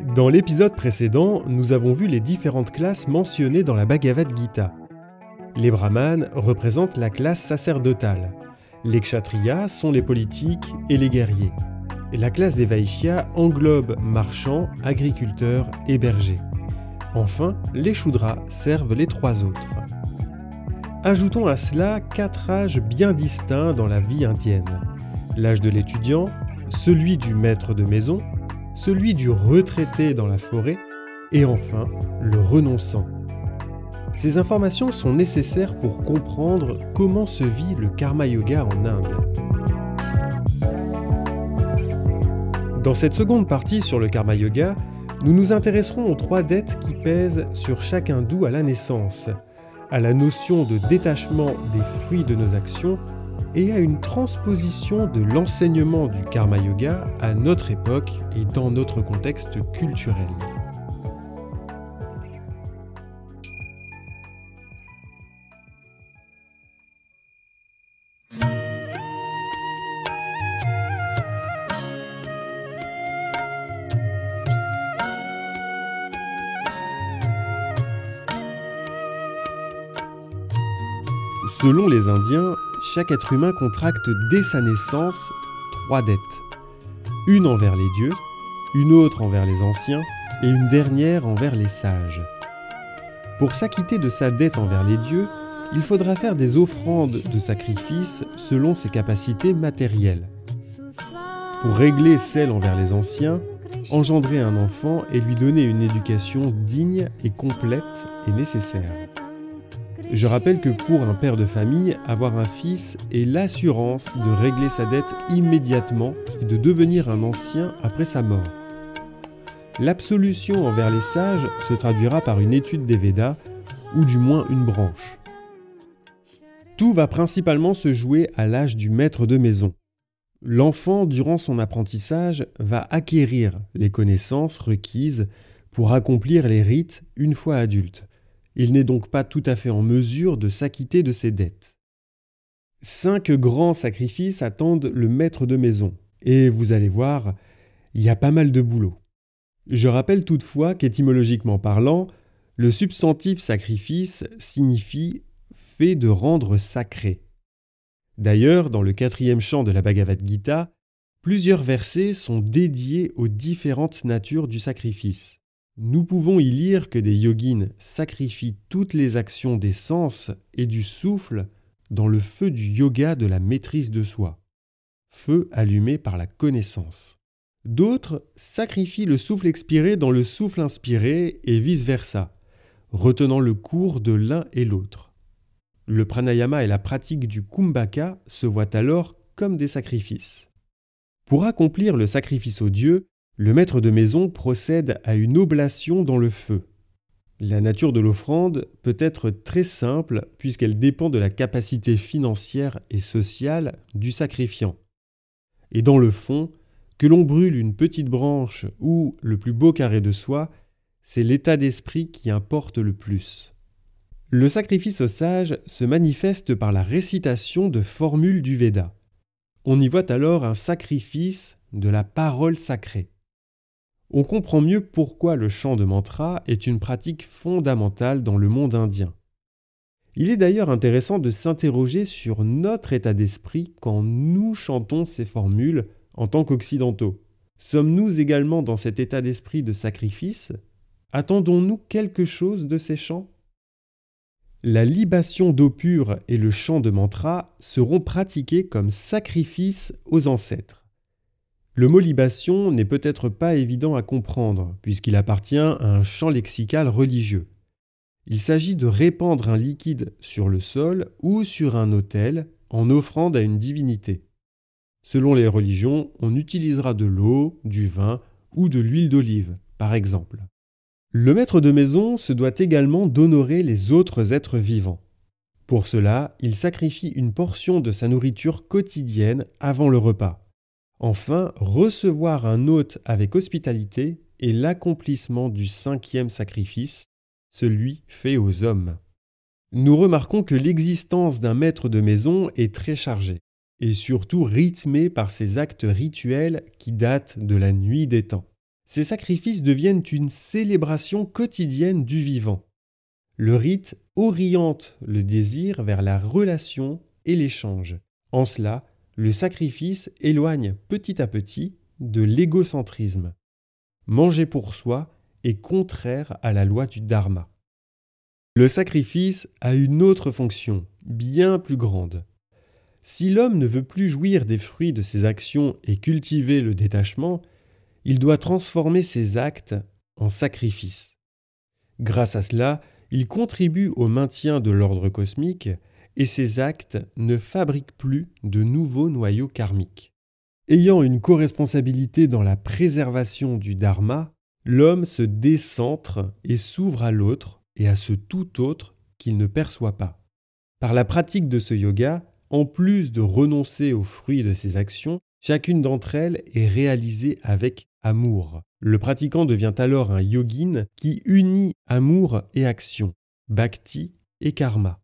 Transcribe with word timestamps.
Dans 0.00 0.28
l'épisode 0.28 0.76
précédent, 0.76 1.42
nous 1.48 1.72
avons 1.72 1.92
vu 1.92 2.06
les 2.06 2.20
différentes 2.20 2.70
classes 2.70 3.08
mentionnées 3.08 3.64
dans 3.64 3.74
la 3.74 3.84
Bhagavad 3.84 4.28
Gita. 4.36 4.72
Les 5.56 5.72
brahmanes 5.72 6.28
représentent 6.36 6.96
la 6.96 7.10
classe 7.10 7.40
sacerdotale. 7.40 8.32
Les 8.84 9.00
kshatriyas 9.00 9.66
sont 9.66 9.90
les 9.90 10.02
politiques 10.02 10.72
et 10.88 10.96
les 10.96 11.10
guerriers. 11.10 11.50
La 12.12 12.30
classe 12.30 12.54
des 12.54 12.64
vaishyas 12.64 13.26
englobe 13.34 13.96
marchands, 14.00 14.68
agriculteurs 14.84 15.68
et 15.88 15.98
bergers. 15.98 16.38
Enfin, 17.16 17.56
les 17.74 17.92
shudras 17.92 18.38
servent 18.48 18.94
les 18.94 19.08
trois 19.08 19.42
autres. 19.42 19.66
Ajoutons 21.02 21.48
à 21.48 21.56
cela 21.56 21.98
quatre 21.98 22.50
âges 22.50 22.80
bien 22.80 23.12
distincts 23.12 23.72
dans 23.72 23.88
la 23.88 23.98
vie 23.98 24.24
indienne. 24.24 24.64
L'âge 25.36 25.60
de 25.60 25.70
l'étudiant, 25.70 26.26
celui 26.68 27.18
du 27.18 27.34
maître 27.34 27.74
de 27.74 27.82
maison, 27.82 28.18
celui 28.78 29.12
du 29.12 29.28
retraité 29.28 30.14
dans 30.14 30.26
la 30.26 30.38
forêt 30.38 30.78
et 31.32 31.44
enfin 31.44 31.86
le 32.22 32.40
renonçant. 32.40 33.06
Ces 34.14 34.38
informations 34.38 34.92
sont 34.92 35.12
nécessaires 35.12 35.74
pour 35.80 36.04
comprendre 36.04 36.78
comment 36.94 37.26
se 37.26 37.42
vit 37.42 37.74
le 37.76 37.88
karma 37.88 38.26
yoga 38.28 38.64
en 38.64 38.84
Inde. 38.84 39.16
Dans 42.84 42.94
cette 42.94 43.14
seconde 43.14 43.48
partie 43.48 43.80
sur 43.80 43.98
le 43.98 44.08
karma 44.08 44.36
yoga, 44.36 44.76
nous 45.24 45.32
nous 45.32 45.52
intéresserons 45.52 46.10
aux 46.10 46.14
trois 46.14 46.44
dettes 46.44 46.78
qui 46.78 46.94
pèsent 46.94 47.48
sur 47.54 47.82
chaque 47.82 48.10
hindou 48.10 48.44
à 48.44 48.50
la 48.50 48.62
naissance, 48.62 49.28
à 49.90 49.98
la 49.98 50.14
notion 50.14 50.62
de 50.62 50.78
détachement 50.88 51.50
des 51.72 51.82
fruits 52.06 52.24
de 52.24 52.36
nos 52.36 52.54
actions 52.54 52.96
et 53.54 53.72
à 53.72 53.78
une 53.78 54.00
transposition 54.00 55.06
de 55.06 55.20
l'enseignement 55.20 56.06
du 56.06 56.22
karma 56.24 56.58
yoga 56.58 57.06
à 57.20 57.34
notre 57.34 57.70
époque 57.70 58.12
et 58.36 58.44
dans 58.44 58.70
notre 58.70 59.02
contexte 59.02 59.58
culturel. 59.72 60.28
Selon 81.48 81.88
les 81.88 82.08
Indiens, 82.08 82.56
chaque 82.94 83.10
être 83.10 83.32
humain 83.32 83.52
contracte 83.52 84.10
dès 84.30 84.42
sa 84.42 84.60
naissance 84.60 85.16
trois 85.72 86.02
dettes. 86.02 86.18
Une 87.26 87.46
envers 87.46 87.74
les 87.74 87.88
dieux, 87.96 88.12
une 88.74 88.92
autre 88.92 89.22
envers 89.22 89.46
les 89.46 89.62
anciens 89.62 90.02
et 90.42 90.46
une 90.46 90.68
dernière 90.68 91.26
envers 91.26 91.54
les 91.54 91.68
sages. 91.68 92.20
Pour 93.38 93.54
s'acquitter 93.54 93.98
de 93.98 94.10
sa 94.10 94.30
dette 94.30 94.58
envers 94.58 94.84
les 94.84 94.98
dieux, 94.98 95.26
il 95.72 95.80
faudra 95.80 96.16
faire 96.16 96.36
des 96.36 96.58
offrandes 96.58 97.22
de 97.32 97.38
sacrifice 97.38 98.24
selon 98.36 98.74
ses 98.74 98.90
capacités 98.90 99.54
matérielles. 99.54 100.28
Pour 101.62 101.76
régler 101.76 102.18
celle 102.18 102.50
envers 102.50 102.76
les 102.76 102.92
anciens, 102.92 103.40
engendrer 103.90 104.38
un 104.38 104.56
enfant 104.56 105.04
et 105.12 105.20
lui 105.20 105.34
donner 105.34 105.62
une 105.62 105.82
éducation 105.82 106.42
digne 106.66 107.08
et 107.24 107.30
complète 107.30 107.82
est 108.26 108.32
nécessaire. 108.32 108.92
Je 110.10 110.26
rappelle 110.26 110.60
que 110.60 110.70
pour 110.70 111.02
un 111.02 111.14
père 111.14 111.36
de 111.36 111.44
famille, 111.44 111.96
avoir 112.06 112.38
un 112.38 112.46
fils 112.46 112.96
est 113.12 113.26
l'assurance 113.26 114.06
de 114.16 114.30
régler 114.42 114.70
sa 114.70 114.86
dette 114.86 115.14
immédiatement 115.28 116.14
et 116.40 116.46
de 116.46 116.56
devenir 116.56 117.10
un 117.10 117.22
ancien 117.22 117.74
après 117.82 118.06
sa 118.06 118.22
mort. 118.22 118.48
L'absolution 119.78 120.66
envers 120.66 120.88
les 120.88 121.02
sages 121.02 121.46
se 121.68 121.74
traduira 121.74 122.22
par 122.22 122.40
une 122.40 122.54
étude 122.54 122.86
des 122.86 122.96
Védas, 122.96 123.36
ou 123.96 124.04
du 124.04 124.16
moins 124.18 124.46
une 124.48 124.64
branche. 124.64 125.18
Tout 126.78 126.94
va 126.94 127.06
principalement 127.06 127.74
se 127.74 127.92
jouer 127.92 128.30
à 128.34 128.46
l'âge 128.46 128.76
du 128.76 128.88
maître 128.88 129.26
de 129.26 129.36
maison. 129.36 129.74
L'enfant, 130.40 131.04
durant 131.04 131.36
son 131.36 131.58
apprentissage, 131.58 132.46
va 132.58 132.86
acquérir 132.90 133.60
les 133.74 133.90
connaissances 133.90 134.58
requises 134.58 135.28
pour 135.70 135.92
accomplir 135.92 136.48
les 136.48 136.62
rites 136.62 137.02
une 137.16 137.34
fois 137.34 137.56
adulte. 137.56 138.07
Il 138.58 138.72
n'est 138.72 138.84
donc 138.84 139.08
pas 139.08 139.22
tout 139.22 139.42
à 139.46 139.56
fait 139.56 139.70
en 139.70 139.82
mesure 139.82 140.36
de 140.36 140.48
s'acquitter 140.48 141.04
de 141.04 141.12
ses 141.12 141.30
dettes. 141.30 141.76
Cinq 142.82 143.30
grands 143.30 143.72
sacrifices 143.72 144.42
attendent 144.42 144.90
le 144.92 145.08
maître 145.08 145.46
de 145.46 145.56
maison, 145.56 145.96
et 146.22 146.48
vous 146.48 146.72
allez 146.72 146.88
voir, 146.88 147.34
il 147.94 148.02
y 148.02 148.08
a 148.08 148.16
pas 148.16 148.32
mal 148.32 148.50
de 148.50 148.60
boulot. 148.60 148.98
Je 149.68 149.86
rappelle 149.86 150.24
toutefois 150.24 150.74
qu'étymologiquement 150.74 151.58
parlant, 151.60 152.08
le 152.56 152.72
substantif 152.72 153.38
sacrifice 153.38 154.24
signifie 154.38 155.22
fait 155.54 155.94
de 155.94 156.08
rendre 156.08 156.56
sacré. 156.56 157.22
D'ailleurs, 158.16 158.70
dans 158.70 158.82
le 158.82 158.92
quatrième 158.92 159.40
chant 159.40 159.62
de 159.62 159.70
la 159.70 159.82
Bhagavad 159.82 160.20
Gita, 160.26 160.72
plusieurs 161.22 161.62
versets 161.62 162.14
sont 162.14 162.40
dédiés 162.40 163.12
aux 163.14 163.28
différentes 163.28 164.04
natures 164.04 164.48
du 164.48 164.58
sacrifice. 164.58 165.37
Nous 165.80 166.02
pouvons 166.02 166.40
y 166.40 166.50
lire 166.50 166.90
que 166.90 166.98
des 166.98 167.16
yogines 167.16 167.70
sacrifient 167.78 168.56
toutes 168.68 168.94
les 168.94 169.16
actions 169.16 169.56
des 169.56 169.70
sens 169.70 170.32
et 170.52 170.66
du 170.66 170.82
souffle 170.82 171.46
dans 171.92 172.08
le 172.08 172.18
feu 172.18 172.50
du 172.50 172.64
yoga 172.64 173.14
de 173.14 173.26
la 173.26 173.38
maîtrise 173.38 173.92
de 173.92 174.02
soi, 174.02 174.40
feu 175.14 175.48
allumé 175.52 175.96
par 175.96 176.16
la 176.16 176.26
connaissance. 176.26 177.14
D'autres 177.64 178.26
sacrifient 178.34 179.04
le 179.04 179.16
souffle 179.16 179.46
expiré 179.46 179.96
dans 179.96 180.10
le 180.10 180.24
souffle 180.24 180.62
inspiré 180.62 181.38
et 181.44 181.60
vice-versa, 181.60 182.36
retenant 182.90 183.38
le 183.38 183.54
cours 183.54 184.00
de 184.00 184.12
l'un 184.12 184.46
et 184.52 184.64
l'autre. 184.64 185.12
Le 185.86 186.04
pranayama 186.04 186.64
et 186.64 186.66
la 186.66 186.80
pratique 186.80 187.28
du 187.28 187.44
kumbhaka 187.44 188.20
se 188.26 188.46
voient 188.46 188.74
alors 188.74 189.14
comme 189.36 189.56
des 189.56 189.68
sacrifices. 189.68 190.48
Pour 191.24 191.44
accomplir 191.44 191.96
le 191.96 192.08
sacrifice 192.08 192.62
au 192.62 192.68
Dieu, 192.68 193.06
le 193.40 193.54
maître 193.54 193.80
de 193.80 193.90
maison 193.90 194.28
procède 194.28 195.00
à 195.04 195.14
une 195.14 195.38
oblation 195.38 196.02
dans 196.02 196.18
le 196.18 196.28
feu. 196.28 196.62
La 197.38 197.60
nature 197.60 197.92
de 197.92 198.00
l'offrande 198.00 198.66
peut 198.82 198.96
être 198.98 199.30
très 199.30 199.62
simple 199.62 200.26
puisqu'elle 200.38 200.76
dépend 200.76 201.08
de 201.08 201.20
la 201.20 201.30
capacité 201.30 201.96
financière 201.96 202.80
et 202.90 202.98
sociale 202.98 203.78
du 203.94 204.10
sacrifiant. 204.10 204.74
Et 205.70 205.82
dans 205.82 205.98
le 205.98 206.10
fond, 206.10 206.50
que 206.98 207.06
l'on 207.06 207.22
brûle 207.22 207.54
une 207.54 207.76
petite 207.76 208.08
branche 208.08 208.66
ou 208.80 209.16
le 209.22 209.38
plus 209.38 209.52
beau 209.52 209.72
carré 209.72 210.00
de 210.00 210.10
soie, 210.10 210.50
c'est 211.04 211.22
l'état 211.22 211.56
d'esprit 211.56 212.10
qui 212.10 212.30
importe 212.30 212.78
le 212.78 212.92
plus. 212.92 213.54
Le 214.30 214.48
sacrifice 214.48 215.00
aux 215.00 215.06
sages 215.06 215.56
se 215.64 215.84
manifeste 215.84 216.56
par 216.56 216.72
la 216.72 216.82
récitation 216.82 217.68
de 217.68 217.82
formules 217.82 218.42
du 218.42 218.56
Veda. 218.56 218.96
On 219.64 219.80
y 219.80 219.86
voit 219.86 220.10
alors 220.10 220.44
un 220.44 220.54
sacrifice 220.54 221.56
de 221.72 221.88
la 221.88 222.02
parole 222.02 222.56
sacrée 222.56 223.10
on 224.10 224.24
comprend 224.24 224.60
mieux 224.60 224.80
pourquoi 224.80 225.36
le 225.36 225.48
chant 225.48 225.76
de 225.76 225.84
mantra 225.84 226.42
est 226.46 226.66
une 226.66 226.78
pratique 226.78 227.24
fondamentale 227.24 228.22
dans 228.22 228.38
le 228.38 228.48
monde 228.48 228.74
indien. 228.74 229.12
Il 230.16 230.30
est 230.30 230.36
d'ailleurs 230.36 230.70
intéressant 230.70 231.18
de 231.18 231.30
s'interroger 231.30 232.04
sur 232.04 232.42
notre 232.42 232.92
état 232.92 233.14
d'esprit 233.14 233.72
quand 233.80 234.02
nous 234.02 234.54
chantons 234.54 235.04
ces 235.04 235.24
formules 235.24 235.86
en 236.14 236.26
tant 236.26 236.44
qu'occidentaux. 236.44 237.22
Sommes-nous 237.58 238.18
également 238.20 238.62
dans 238.62 238.76
cet 238.76 238.98
état 238.98 239.20
d'esprit 239.20 239.62
de 239.62 239.72
sacrifice? 239.72 240.52
Attendons-nous 241.12 241.78
quelque 241.88 242.24
chose 242.24 242.66
de 242.66 242.78
ces 242.78 242.96
chants? 242.96 243.30
La 244.64 244.84
libation 244.84 245.52
d'eau 245.52 245.70
pure 245.70 246.18
et 246.26 246.36
le 246.36 246.50
chant 246.50 246.80
de 246.80 246.90
mantra 246.90 247.54
seront 247.60 248.00
pratiqués 248.00 248.66
comme 248.66 248.90
sacrifice 248.90 249.92
aux 250.04 250.26
ancêtres. 250.26 250.77
Le 251.78 251.86
mot 251.86 252.00
libation 252.00 252.72
n'est 252.72 252.84
peut-être 252.84 253.28
pas 253.28 253.54
évident 253.54 253.94
à 253.94 254.02
comprendre, 254.02 254.76
puisqu'il 254.82 255.14
appartient 255.14 255.56
à 255.58 255.78
un 255.80 256.02
champ 256.02 256.28
lexical 256.28 256.88
religieux. 256.88 257.46
Il 258.26 258.40
s'agit 258.40 258.74
de 258.74 258.88
répandre 258.88 259.48
un 259.48 259.56
liquide 259.56 260.12
sur 260.18 260.48
le 260.48 260.58
sol 260.58 261.12
ou 261.22 261.44
sur 261.44 261.76
un 261.76 261.92
autel 261.92 262.48
en 262.68 262.90
offrande 262.90 263.36
à 263.36 263.42
une 263.42 263.60
divinité. 263.60 264.24
Selon 265.04 265.34
les 265.34 265.46
religions, 265.46 266.10
on 266.18 266.34
utilisera 266.34 266.94
de 266.94 267.04
l'eau, 267.04 267.60
du 267.62 267.86
vin 267.86 268.20
ou 268.56 268.68
de 268.68 268.80
l'huile 268.80 269.08
d'olive, 269.08 269.56
par 269.78 269.94
exemple. 269.94 270.40
Le 271.12 271.32
maître 271.32 271.60
de 271.60 271.70
maison 271.70 272.16
se 272.16 272.32
doit 272.32 272.58
également 272.58 273.06
d'honorer 273.06 273.62
les 273.62 273.92
autres 273.92 274.32
êtres 274.32 274.58
vivants. 274.58 275.00
Pour 275.68 275.86
cela, 275.86 276.36
il 276.40 276.56
sacrifie 276.56 277.10
une 277.10 277.32
portion 277.32 277.78
de 277.78 277.92
sa 277.92 278.08
nourriture 278.08 278.66
quotidienne 278.66 279.46
avant 279.60 279.88
le 279.88 279.98
repas. 279.98 280.47
Enfin, 281.00 281.52
recevoir 281.56 282.46
un 282.46 282.66
hôte 282.66 282.98
avec 283.04 283.36
hospitalité 283.36 284.20
est 284.40 284.52
l'accomplissement 284.52 285.48
du 285.48 285.66
cinquième 285.66 286.28
sacrifice, 286.28 287.04
celui 287.50 288.02
fait 288.08 288.36
aux 288.36 288.64
hommes. 288.64 288.98
Nous 289.72 289.96
remarquons 289.96 290.42
que 290.42 290.54
l'existence 290.54 291.40
d'un 291.40 291.54
maître 291.54 291.88
de 291.88 292.00
maison 292.00 292.50
est 292.56 292.74
très 292.74 292.96
chargée, 292.96 293.38
et 293.80 293.94
surtout 293.94 294.42
rythmée 294.42 295.10
par 295.10 295.30
ces 295.30 295.58
actes 295.58 295.86
rituels 295.88 296.64
qui 296.78 296.92
datent 296.92 297.38
de 297.38 297.54
la 297.54 297.72
nuit 297.72 298.06
des 298.06 298.26
temps. 298.26 298.44
ces 298.90 299.04
sacrifices 299.04 299.62
deviennent 299.62 300.02
une 300.10 300.30
célébration 300.30 301.26
quotidienne 301.26 302.06
du 302.06 302.22
vivant. 302.22 302.64
Le 303.36 303.54
rite 303.54 303.98
oriente 304.16 304.96
le 305.02 305.22
désir 305.22 305.82
vers 305.82 306.00
la 306.00 306.18
relation 306.18 306.98
et 307.26 307.36
l'échange. 307.36 307.98
En 308.32 308.46
cela, 308.46 308.84
le 309.18 309.32
sacrifice 309.32 310.12
éloigne 310.20 310.76
petit 310.86 311.20
à 311.20 311.26
petit 311.26 311.74
de 311.98 312.22
l'égocentrisme. 312.22 313.34
Manger 314.06 314.46
pour 314.46 314.76
soi 314.76 315.12
est 315.42 315.60
contraire 315.60 316.38
à 316.40 316.52
la 316.52 316.64
loi 316.64 316.86
du 316.86 317.00
dharma. 317.00 317.50
Le 318.54 318.68
sacrifice 318.68 319.48
a 319.60 319.74
une 319.74 320.02
autre 320.02 320.30
fonction, 320.30 320.86
bien 321.02 321.58
plus 321.58 321.76
grande. 321.76 322.24
Si 323.02 323.28
l'homme 323.30 323.58
ne 323.58 323.66
veut 323.66 323.82
plus 323.82 324.08
jouir 324.08 324.44
des 324.44 324.56
fruits 324.56 324.92
de 324.92 325.02
ses 325.02 325.24
actions 325.24 325.76
et 325.82 325.96
cultiver 325.96 326.60
le 326.60 326.76
détachement, 326.76 327.42
il 328.04 328.20
doit 328.20 328.38
transformer 328.38 329.02
ses 329.02 329.36
actes 329.36 329.74
en 330.14 330.28
sacrifices. 330.28 331.16
Grâce 331.98 332.36
à 332.36 332.42
cela, 332.42 332.80
il 333.10 333.26
contribue 333.26 333.88
au 333.96 334.06
maintien 334.06 334.60
de 334.60 334.70
l'ordre 334.70 335.08
cosmique 335.08 335.70
et 336.18 336.26
ses 336.26 336.58
actes 336.58 336.98
ne 337.16 337.38
fabriquent 337.38 337.96
plus 337.96 338.26
de 338.42 338.62
nouveaux 338.62 339.08
noyaux 339.08 339.48
karmiques. 339.48 340.12
Ayant 340.68 341.02
une 341.02 341.20
co-responsabilité 341.20 342.26
dans 342.26 342.42
la 342.42 342.56
préservation 342.56 343.56
du 343.56 343.74
dharma, 343.74 344.34
l'homme 344.64 345.06
se 345.06 345.22
décentre 345.22 346.34
et 346.44 346.58
s'ouvre 346.58 347.04
à 347.04 347.12
l'autre 347.12 347.62
et 347.76 347.88
à 347.88 347.94
ce 347.94 348.12
tout 348.12 348.60
autre 348.60 348.96
qu'il 349.16 349.36
ne 349.36 349.46
perçoit 349.46 349.96
pas. 349.96 350.20
Par 350.80 350.92
la 350.92 351.04
pratique 351.04 351.48
de 351.48 351.60
ce 351.60 351.72
yoga, 351.72 352.24
en 352.50 352.66
plus 352.66 353.12
de 353.12 353.20
renoncer 353.20 353.92
aux 353.92 354.02
fruits 354.02 354.42
de 354.42 354.52
ses 354.52 354.76
actions, 354.76 355.20
chacune 355.40 355.82
d'entre 355.82 356.16
elles 356.16 356.42
est 356.52 356.68
réalisée 356.68 357.38
avec 357.42 357.86
amour. 358.02 358.60
Le 358.80 358.98
pratiquant 358.98 359.44
devient 359.44 359.74
alors 359.78 360.10
un 360.10 360.22
yogin 360.22 360.84
qui 360.96 361.22
unit 361.24 361.74
amour 361.86 362.42
et 362.54 362.66
action, 362.66 363.14
bhakti 363.48 364.12
et 364.40 364.52
karma. 364.52 365.00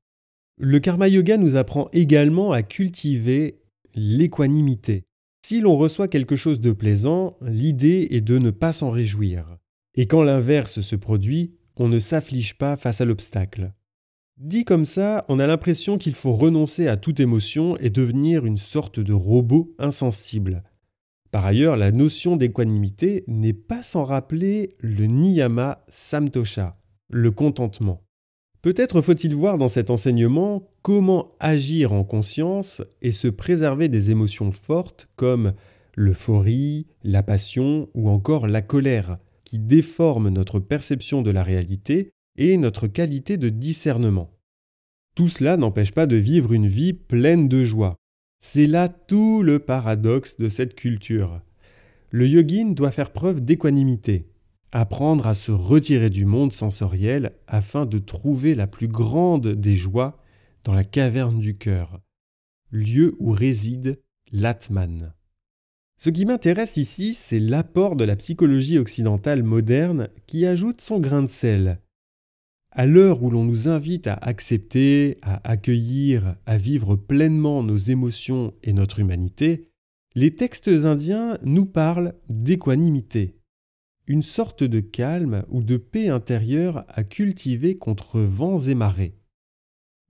Le 0.56 0.78
karma 0.78 1.08
yoga 1.08 1.36
nous 1.36 1.56
apprend 1.56 1.88
également 1.92 2.52
à 2.52 2.62
cultiver 2.62 3.60
l'équanimité. 3.94 5.04
Si 5.44 5.60
l'on 5.60 5.76
reçoit 5.76 6.08
quelque 6.08 6.36
chose 6.36 6.60
de 6.60 6.72
plaisant, 6.72 7.36
l'idée 7.42 8.08
est 8.12 8.20
de 8.20 8.38
ne 8.38 8.50
pas 8.50 8.72
s'en 8.72 8.90
réjouir. 8.90 9.58
Et 9.94 10.06
quand 10.06 10.22
l'inverse 10.22 10.80
se 10.80 10.96
produit, 10.96 11.54
on 11.76 11.88
ne 11.88 11.98
s'afflige 11.98 12.56
pas 12.56 12.76
face 12.76 13.00
à 13.00 13.04
l'obstacle. 13.04 13.72
Dit 14.36 14.64
comme 14.64 14.84
ça, 14.84 15.24
on 15.28 15.38
a 15.38 15.46
l'impression 15.46 15.98
qu'il 15.98 16.14
faut 16.14 16.32
renoncer 16.32 16.88
à 16.88 16.96
toute 16.96 17.20
émotion 17.20 17.76
et 17.78 17.90
devenir 17.90 18.46
une 18.46 18.58
sorte 18.58 19.00
de 19.00 19.12
robot 19.12 19.74
insensible. 19.78 20.62
Par 21.30 21.44
ailleurs, 21.44 21.76
la 21.76 21.90
notion 21.90 22.36
d'équanimité 22.36 23.24
n'est 23.26 23.52
pas 23.52 23.82
sans 23.82 24.04
rappeler 24.04 24.76
le 24.78 25.06
niyama 25.06 25.84
samtosha, 25.88 26.80
le 27.10 27.32
contentement. 27.32 28.03
Peut-être 28.64 29.02
faut-il 29.02 29.34
voir 29.34 29.58
dans 29.58 29.68
cet 29.68 29.90
enseignement 29.90 30.70
comment 30.80 31.32
agir 31.38 31.92
en 31.92 32.02
conscience 32.02 32.80
et 33.02 33.12
se 33.12 33.28
préserver 33.28 33.90
des 33.90 34.10
émotions 34.10 34.52
fortes 34.52 35.10
comme 35.16 35.52
l'euphorie, 35.94 36.86
la 37.02 37.22
passion 37.22 37.90
ou 37.92 38.08
encore 38.08 38.46
la 38.46 38.62
colère, 38.62 39.18
qui 39.44 39.58
déforment 39.58 40.30
notre 40.30 40.60
perception 40.60 41.20
de 41.20 41.30
la 41.30 41.42
réalité 41.42 42.08
et 42.38 42.56
notre 42.56 42.86
qualité 42.86 43.36
de 43.36 43.50
discernement. 43.50 44.30
Tout 45.14 45.28
cela 45.28 45.58
n'empêche 45.58 45.92
pas 45.92 46.06
de 46.06 46.16
vivre 46.16 46.54
une 46.54 46.66
vie 46.66 46.94
pleine 46.94 47.48
de 47.48 47.64
joie. 47.64 47.96
C'est 48.40 48.66
là 48.66 48.88
tout 48.88 49.42
le 49.42 49.58
paradoxe 49.58 50.38
de 50.38 50.48
cette 50.48 50.74
culture. 50.74 51.42
Le 52.08 52.26
yogin 52.26 52.70
doit 52.70 52.92
faire 52.92 53.12
preuve 53.12 53.42
d'équanimité, 53.44 54.24
apprendre 54.74 55.28
à 55.28 55.34
se 55.34 55.52
retirer 55.52 56.10
du 56.10 56.26
monde 56.26 56.52
sensoriel 56.52 57.32
afin 57.46 57.86
de 57.86 57.98
trouver 57.98 58.56
la 58.56 58.66
plus 58.66 58.88
grande 58.88 59.48
des 59.48 59.76
joies 59.76 60.18
dans 60.64 60.74
la 60.74 60.82
caverne 60.82 61.38
du 61.38 61.56
cœur, 61.56 62.00
lieu 62.72 63.14
où 63.20 63.30
réside 63.30 64.00
l'Atman. 64.32 65.14
Ce 65.96 66.10
qui 66.10 66.26
m'intéresse 66.26 66.76
ici, 66.76 67.14
c'est 67.14 67.38
l'apport 67.38 67.94
de 67.94 68.04
la 68.04 68.16
psychologie 68.16 68.78
occidentale 68.78 69.44
moderne 69.44 70.08
qui 70.26 70.44
ajoute 70.44 70.80
son 70.80 70.98
grain 70.98 71.22
de 71.22 71.28
sel, 71.28 71.78
à 72.72 72.86
l'heure 72.86 73.22
où 73.22 73.30
l'on 73.30 73.44
nous 73.44 73.68
invite 73.68 74.08
à 74.08 74.14
accepter, 74.14 75.18
à 75.22 75.48
accueillir, 75.48 76.34
à 76.46 76.56
vivre 76.56 76.96
pleinement 76.96 77.62
nos 77.62 77.76
émotions 77.76 78.52
et 78.64 78.72
notre 78.72 78.98
humanité, 78.98 79.68
les 80.16 80.34
textes 80.34 80.68
indiens 80.68 81.38
nous 81.44 81.66
parlent 81.66 82.14
d'équanimité, 82.28 83.36
une 84.06 84.22
sorte 84.22 84.64
de 84.64 84.80
calme 84.80 85.44
ou 85.48 85.62
de 85.62 85.76
paix 85.76 86.08
intérieure 86.08 86.84
à 86.88 87.04
cultiver 87.04 87.76
contre 87.76 88.20
vents 88.20 88.58
et 88.58 88.74
marées. 88.74 89.14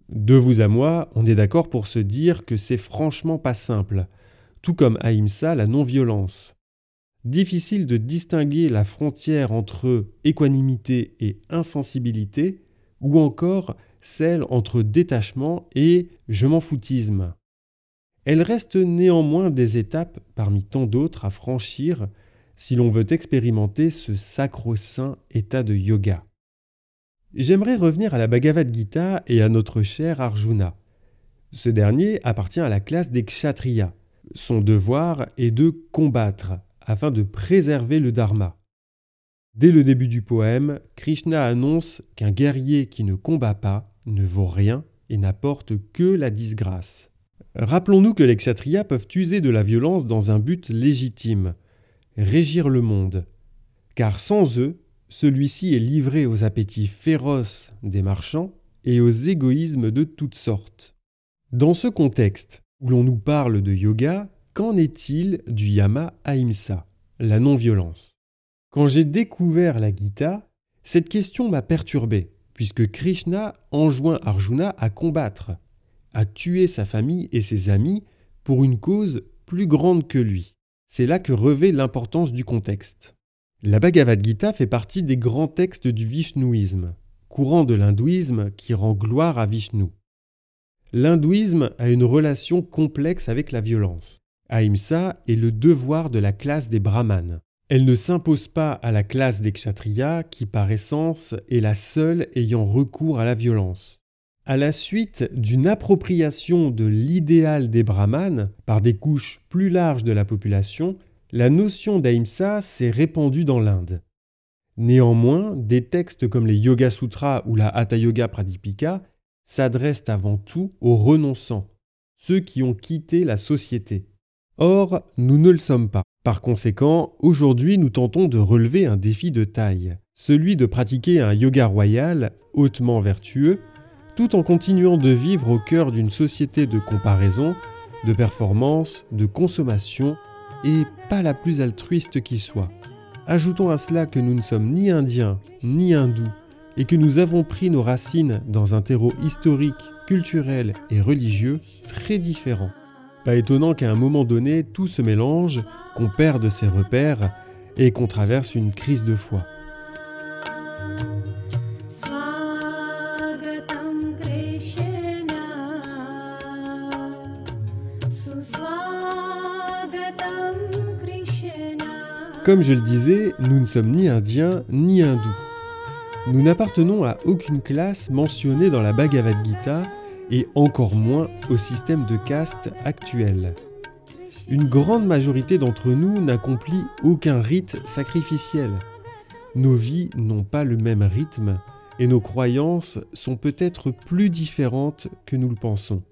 De 0.09 0.35
vous 0.35 0.61
à 0.61 0.69
moi, 0.69 1.11
on 1.15 1.25
est 1.27 1.35
d'accord 1.35 1.71
pour 1.71 1.87
se 1.87 1.99
dire 1.99 2.45
que 2.45 2.57
c'est 2.57 2.77
franchement 2.77 3.39
pas 3.39 3.55
simple, 3.55 4.07
tout 4.63 4.75
comme 4.75 4.99
Ahimsa, 5.01 5.55
la 5.55 5.67
non-violence. 5.67 6.55
Difficile 7.25 7.87
de 7.87 7.97
distinguer 7.97 8.69
la 8.69 8.85
frontière 8.85 9.53
entre 9.53 10.07
équanimité 10.25 11.15
et 11.21 11.41
insensibilité, 11.49 12.63
ou 13.01 13.19
encore 13.19 13.77
celle 14.03 14.45
entre 14.51 14.83
détachement 14.83 15.69
et 15.75 16.09
je 16.29 16.47
m'en 16.47 16.61
foutisme. 16.61 17.35
Elle 18.25 18.43
reste 18.43 18.77
néanmoins 18.77 19.51
des 19.51 19.79
étapes 19.79 20.19
parmi 20.35 20.65
tant 20.65 20.87
d'autres 20.87 21.25
à 21.25 21.31
franchir 21.31 22.09
si 22.57 22.77
l'on 22.77 22.91
veut 22.91 23.13
expérimenter 23.13 23.91
ce 23.91 24.15
sacro-saint 24.17 25.17
état 25.31 25.63
de 25.63 25.75
yoga. 25.75 26.25
J'aimerais 27.35 27.77
revenir 27.77 28.15
à 28.15 28.19
la 28.19 28.27
Bhagavad 28.27 28.73
Gita 28.73 29.23
et 29.27 29.43
à 29.43 29.49
notre 29.49 29.83
cher 29.83 30.21
Arjuna. 30.21 30.77
Ce 31.51 31.69
dernier 31.69 32.21
appartient 32.25 32.61
à 32.61 32.69
la 32.69 32.81
classe 32.81 33.11
des 33.11 33.25
kshatriyas. 33.25 33.93
Son 34.35 34.61
devoir 34.61 35.27
est 35.37 35.51
de 35.51 35.71
combattre, 35.71 36.55
afin 36.81 37.11
de 37.11 37.23
préserver 37.23 37.99
le 37.99 38.13
dharma. 38.13 38.57
Dès 39.55 39.71
le 39.71 39.85
début 39.85 40.09
du 40.09 40.23
poème, 40.23 40.81
Krishna 40.97 41.45
annonce 41.45 42.03
qu'un 42.17 42.31
guerrier 42.33 42.87
qui 42.87 43.05
ne 43.05 43.15
combat 43.15 43.55
pas 43.55 43.93
ne 44.07 44.25
vaut 44.25 44.47
rien 44.47 44.85
et 45.11 45.17
n'apporte 45.17 45.75
que 45.93 46.05
la 46.05 46.31
disgrâce. 46.31 47.11
Rappelons-nous 47.55 48.15
que 48.15 48.25
les 48.25 48.37
kshatriyas 48.37 48.85
peuvent 48.85 49.07
user 49.15 49.41
de 49.41 49.51
la 49.51 49.63
violence 49.63 50.07
dans 50.07 50.33
un 50.33 50.41
but 50.41 50.69
légitime, 50.69 51.55
régir 52.17 52.69
le 52.69 52.81
monde, 52.81 53.27
car 53.95 54.19
sans 54.19 54.59
eux, 54.59 54.81
celui-ci 55.09 55.75
est 55.75 55.79
livré 55.79 56.27
aux 56.27 56.45
appétits 56.45 56.87
féroces 56.87 57.73
des 57.83 58.03
marchands 58.03 58.53
et 58.85 59.01
aux 59.01 59.11
égoïsmes 59.11 59.91
de 59.91 60.05
toutes 60.05 60.35
sortes. 60.35 60.95
Dans 61.53 61.75
ce 61.75 61.89
contexte, 61.89 62.63
où 62.81 62.89
l'on 62.89 63.05
nous 63.05 63.19
parle 63.19 63.63
de 63.63 63.73
yoga, 63.73 64.29
Qu'en 64.55 64.77
est-il 64.77 65.43
du 65.49 65.67
yama 65.67 66.15
ahimsa, 66.23 66.87
la 67.19 67.41
non-violence? 67.41 68.15
Quand 68.71 68.87
j'ai 68.87 69.05
découvert 69.05 69.81
la 69.81 69.93
Gita, 69.93 70.49
cette 70.85 71.09
question 71.09 71.49
m'a 71.49 71.61
perturbé, 71.61 72.31
puisque 72.53 72.89
Krishna 72.89 73.57
enjoint 73.73 74.21
Arjuna 74.23 74.73
à 74.79 74.91
combattre, 74.91 75.51
à 76.13 76.25
tuer 76.25 76.69
sa 76.69 76.85
famille 76.85 77.29
et 77.33 77.41
ses 77.41 77.69
amis 77.69 78.05
pour 78.45 78.63
une 78.63 78.79
cause 78.79 79.25
plus 79.45 79.67
grande 79.67 80.07
que 80.07 80.21
lui. 80.21 80.54
C'est 80.97 81.07
là 81.07 81.19
que 81.19 81.33
revêt 81.33 81.73
l'importance 81.73 82.33
du 82.33 82.45
contexte. 82.45 83.17
La 83.65 83.81
Bhagavad 83.81 84.25
Gita 84.25 84.53
fait 84.53 84.69
partie 84.69 85.03
des 85.03 85.17
grands 85.17 85.49
textes 85.49 85.89
du 85.89 86.07
Vishnouisme, 86.07 86.95
courant 87.29 87.65
de 87.65 87.75
l'hindouisme 87.75 88.53
qui 88.53 88.75
rend 88.75 88.93
gloire 88.93 89.39
à 89.39 89.47
Vishnu. 89.47 89.87
L'hindouisme 90.93 91.71
a 91.79 91.89
une 91.89 92.05
relation 92.05 92.63
complexe 92.63 93.29
avec 93.29 93.51
la 93.51 93.61
violence. 93.61 94.21
Ahimsa 94.49 95.21
est 95.27 95.35
le 95.35 95.51
devoir 95.51 96.11
de 96.11 96.21
la 96.21 96.33
classe 96.33 96.69
des 96.69 96.79
brahmanes. 96.79 97.41
Elle 97.69 97.87
ne 97.87 97.97
s'impose 97.97 98.47
pas 98.47 98.75
à 98.75 98.93
la 98.93 99.03
classe 99.03 99.41
des 99.41 99.51
kshatriyas 99.51 100.23
qui 100.23 100.47
par 100.47 100.71
essence 100.71 101.35
est 101.51 101.59
la 101.59 101.75
seule 101.75 102.29
ayant 102.37 102.65
recours 102.65 103.19
à 103.19 103.25
la 103.25 103.35
violence. 103.35 104.04
À 104.47 104.59
la 104.59 104.73
suite 104.73 105.31
d'une 105.33 105.67
appropriation 105.67 106.71
de 106.71 106.85
l'idéal 106.85 107.71
des 107.71 107.83
brahmanes 107.83 108.51
par 108.67 108.83
des 108.83 108.95
couches 108.95 109.41
plus 109.49 109.71
larges 109.71 110.05
de 110.05 110.13
la 110.13 110.27
population, 110.27 110.99
la 111.33 111.49
notion 111.49 111.99
d'Ahimsa 111.99 112.61
s'est 112.61 112.91
répandue 112.91 113.47
dans 113.47 113.59
l'Inde. 113.59 114.03
Néanmoins, 114.77 115.57
des 115.57 115.87
textes 115.87 116.29
comme 116.29 116.47
les 116.47 116.59
Yoga 116.59 116.91
Sutras 116.91 117.43
ou 117.47 117.57
la 117.57 117.69
Hatha 117.69 117.97
Yoga 117.97 118.29
Pradipika 118.29 119.03
s'adressent 119.45 120.09
avant 120.09 120.37
tout 120.37 120.75
aux 120.83 120.97
renonçants, 120.97 121.71
ceux 122.15 122.41
qui 122.41 122.63
ont 122.63 122.75
quitté 122.75 123.25
la 123.25 123.39
société. 123.39 124.05
Or, 124.59 125.11
nous 125.17 125.39
ne 125.39 125.51
le 125.51 125.59
sommes 125.59 125.89
pas. 125.89 126.03
Par 126.23 126.43
conséquent, 126.43 127.15
aujourd'hui 127.19 127.79
nous 127.79 127.91
tentons 127.91 128.29
de 128.29 128.39
relever 128.39 128.85
un 128.85 128.99
défi 128.99 129.31
de 129.31 129.45
taille, 129.45 129.97
celui 130.13 130.55
de 130.55 130.67
pratiquer 130.67 131.21
un 131.21 131.33
yoga 131.33 131.65
royal 131.65 132.33
hautement 132.53 133.01
vertueux, 133.01 133.59
tout 134.17 134.37
en 134.37 134.43
continuant 134.43 134.97
de 134.97 135.11
vivre 135.11 135.51
au 135.51 135.59
cœur 135.59 135.93
d'une 135.93 136.11
société 136.11 136.67
de 136.67 136.79
comparaison, 136.79 137.55
de 138.07 138.13
performance, 138.13 139.05
de 139.13 139.27
consommation, 139.27 140.17
et 140.65 140.85
pas 141.09 141.23
la 141.23 141.35
plus 141.35 141.61
altruiste 141.61 142.23
qui 142.23 142.39
soit. 142.39 142.71
Ajoutons 143.27 143.71
à 143.71 143.79
cela 143.79 144.07
que 144.07 144.21
nous 144.21 144.35
ne 144.35 144.43
sommes 144.43 144.71
ni 144.71 144.91
indiens 144.91 145.39
ni 145.63 145.95
hindous 145.95 146.31
et 146.77 146.85
que 146.85 146.97
nous 146.97 147.19
avons 147.19 147.45
pris 147.45 147.71
nos 147.71 147.83
racines 147.83 148.43
dans 148.47 148.75
un 148.75 148.83
terreau 148.83 149.13
historique, 149.25 149.75
culturel 150.07 150.75
et 150.91 151.01
religieux 151.01 151.61
très 151.87 152.19
différent. 152.19 152.71
Pas 153.25 153.37
étonnant 153.37 153.75
qu'à 153.75 153.91
un 153.91 153.95
moment 153.95 154.25
donné, 154.25 154.65
tout 154.65 154.87
se 154.87 155.01
mélange, 155.01 155.63
qu'on 155.95 156.09
perde 156.09 156.49
ses 156.49 156.67
repères 156.67 157.33
et 157.77 157.91
qu'on 157.93 158.07
traverse 158.07 158.55
une 158.55 158.73
crise 158.73 159.05
de 159.05 159.17
foi. 159.17 159.45
Comme 172.45 172.61
je 172.61 172.75
le 172.75 172.83
disais, 172.83 173.33
nous 173.39 173.59
ne 173.59 173.65
sommes 173.65 173.91
ni 173.91 174.07
indiens 174.07 174.65
ni 174.69 175.01
hindous. 175.01 175.35
Nous 176.27 176.43
n'appartenons 176.43 177.03
à 177.03 177.17
aucune 177.25 177.63
classe 177.63 178.11
mentionnée 178.11 178.69
dans 178.69 178.83
la 178.83 178.93
Bhagavad 178.93 179.37
Gita 179.43 179.81
et 180.31 180.47
encore 180.55 180.95
moins 180.95 181.31
au 181.49 181.57
système 181.57 182.05
de 182.05 182.19
caste 182.19 182.71
actuel. 182.85 183.55
Une 184.47 184.65
grande 184.65 185.07
majorité 185.07 185.57
d'entre 185.57 185.89
nous 185.89 186.21
n'accomplit 186.21 186.83
aucun 187.03 187.41
rite 187.41 187.79
sacrificiel. 187.87 188.73
Nos 189.55 189.75
vies 189.75 190.11
n'ont 190.15 190.45
pas 190.45 190.65
le 190.65 190.77
même 190.77 191.03
rythme 191.03 191.59
et 191.99 192.07
nos 192.07 192.21
croyances 192.21 192.99
sont 193.15 193.37
peut-être 193.37 193.91
plus 193.91 194.29
différentes 194.29 195.09
que 195.25 195.37
nous 195.37 195.49
le 195.49 195.55
pensons. 195.55 196.03